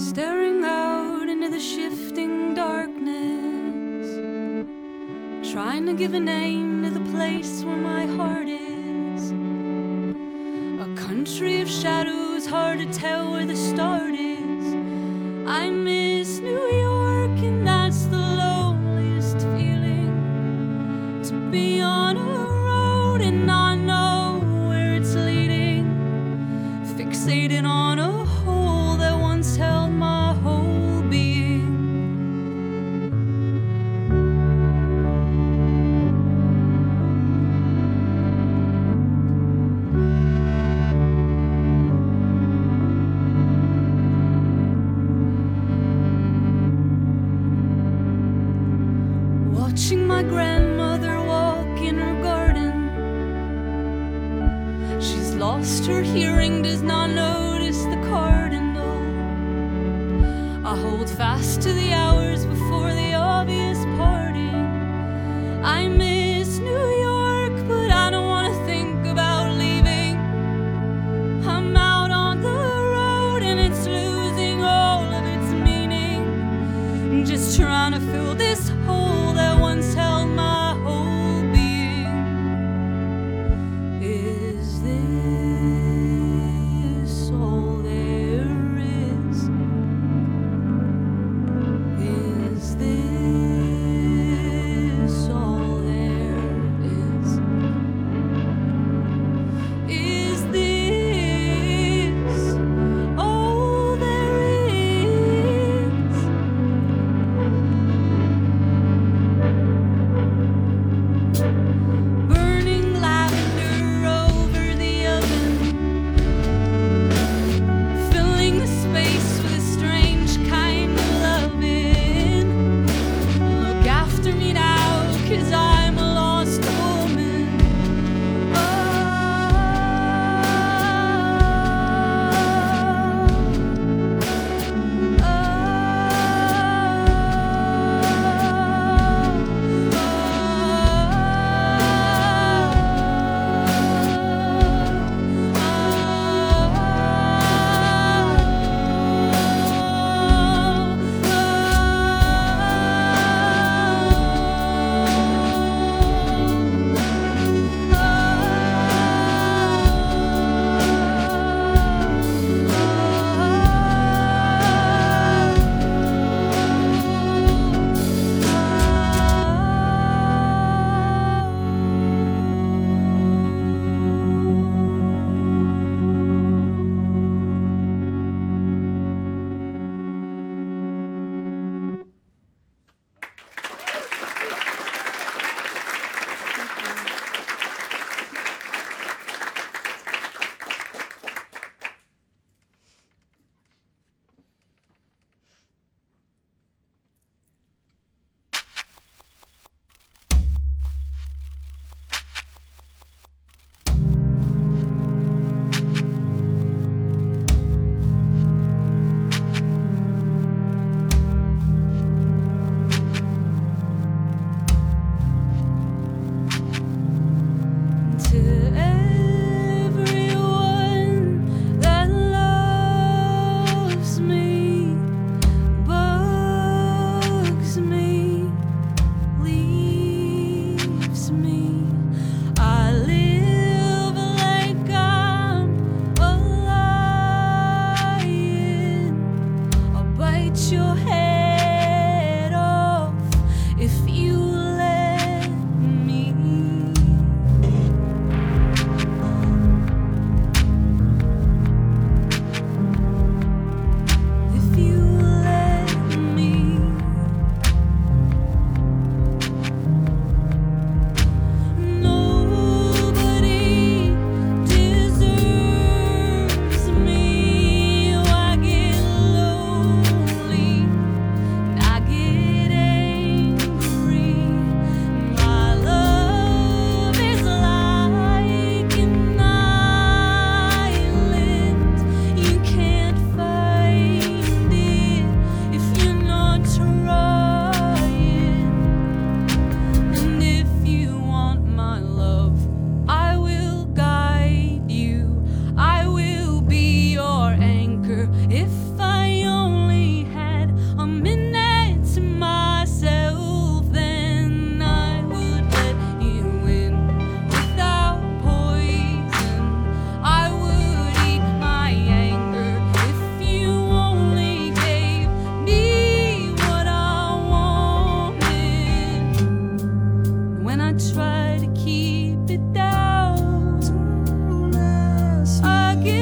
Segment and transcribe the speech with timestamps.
[0.00, 4.08] staring out into the shifting darkness,
[5.52, 9.30] trying to give a name to the place where my heart is.
[10.80, 14.74] A country of shadows, hard to tell where the start is.
[15.46, 23.46] I miss New York, and that's the loneliest feeling to be on a road and
[23.46, 23.59] not.
[49.70, 52.90] Watching my grandmother walk in her garden.
[55.00, 58.98] She's lost her hearing, does not notice the cardinal.
[60.66, 63.69] I hold fast to the hours before the obvious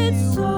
[0.08, 0.57] it's so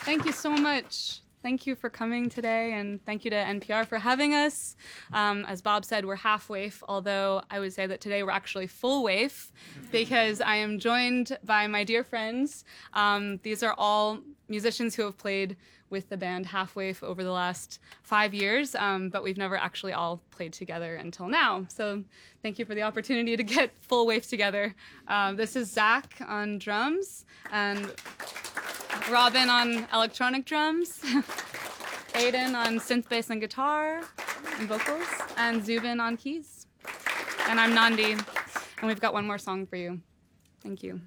[0.00, 1.20] Thank you so much.
[1.42, 4.76] Thank you for coming today, and thank you to NPR for having us.
[5.12, 8.68] Um, as Bob said, we're half waif, although I would say that today we're actually
[8.68, 9.50] full waif
[9.90, 12.64] because I am joined by my dear friends.
[12.92, 15.56] Um, these are all musicians who have played
[15.92, 19.92] with the band Half Waif over the last five years, um, but we've never actually
[19.92, 21.66] all played together until now.
[21.68, 22.02] So
[22.42, 24.74] thank you for the opportunity to get full waif together.
[25.06, 27.92] Um, this is Zach on drums and
[29.10, 30.98] Robin on electronic drums,
[32.14, 34.00] Aiden on synth bass and guitar
[34.58, 35.06] and vocals,
[35.36, 36.66] and Zubin on keys.
[37.48, 38.22] And I'm Nandi, and
[38.82, 40.00] we've got one more song for you.
[40.62, 41.00] Thank you.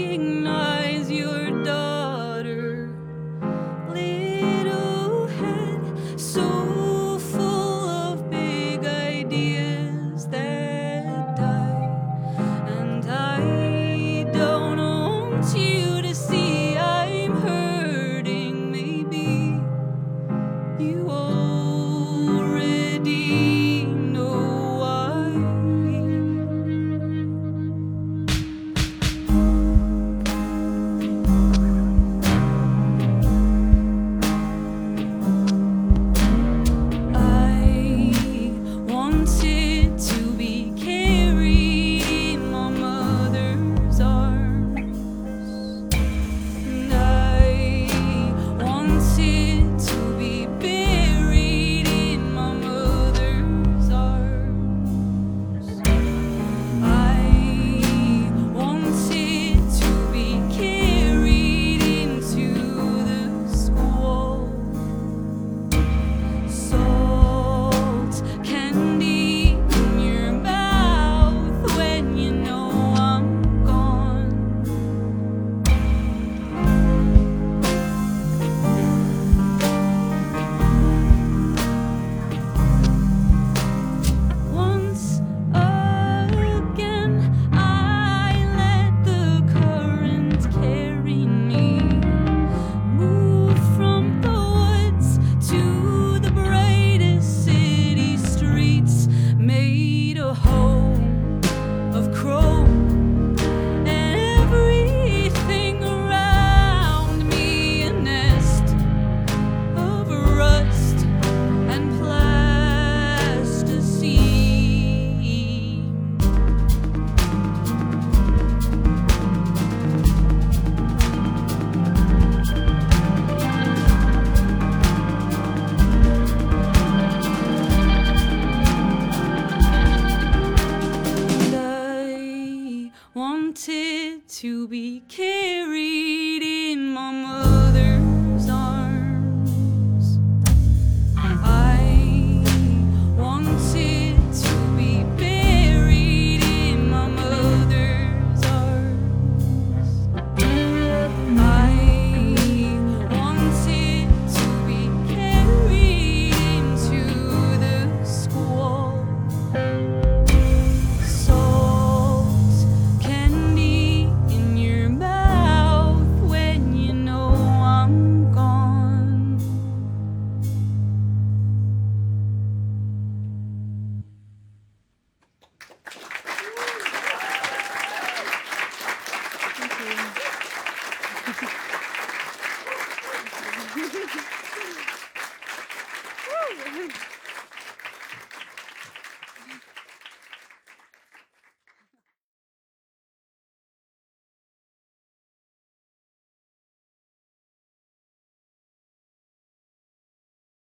[0.00, 0.39] Recognize
[100.34, 100.59] home
[134.40, 137.49] to be carried in my mother.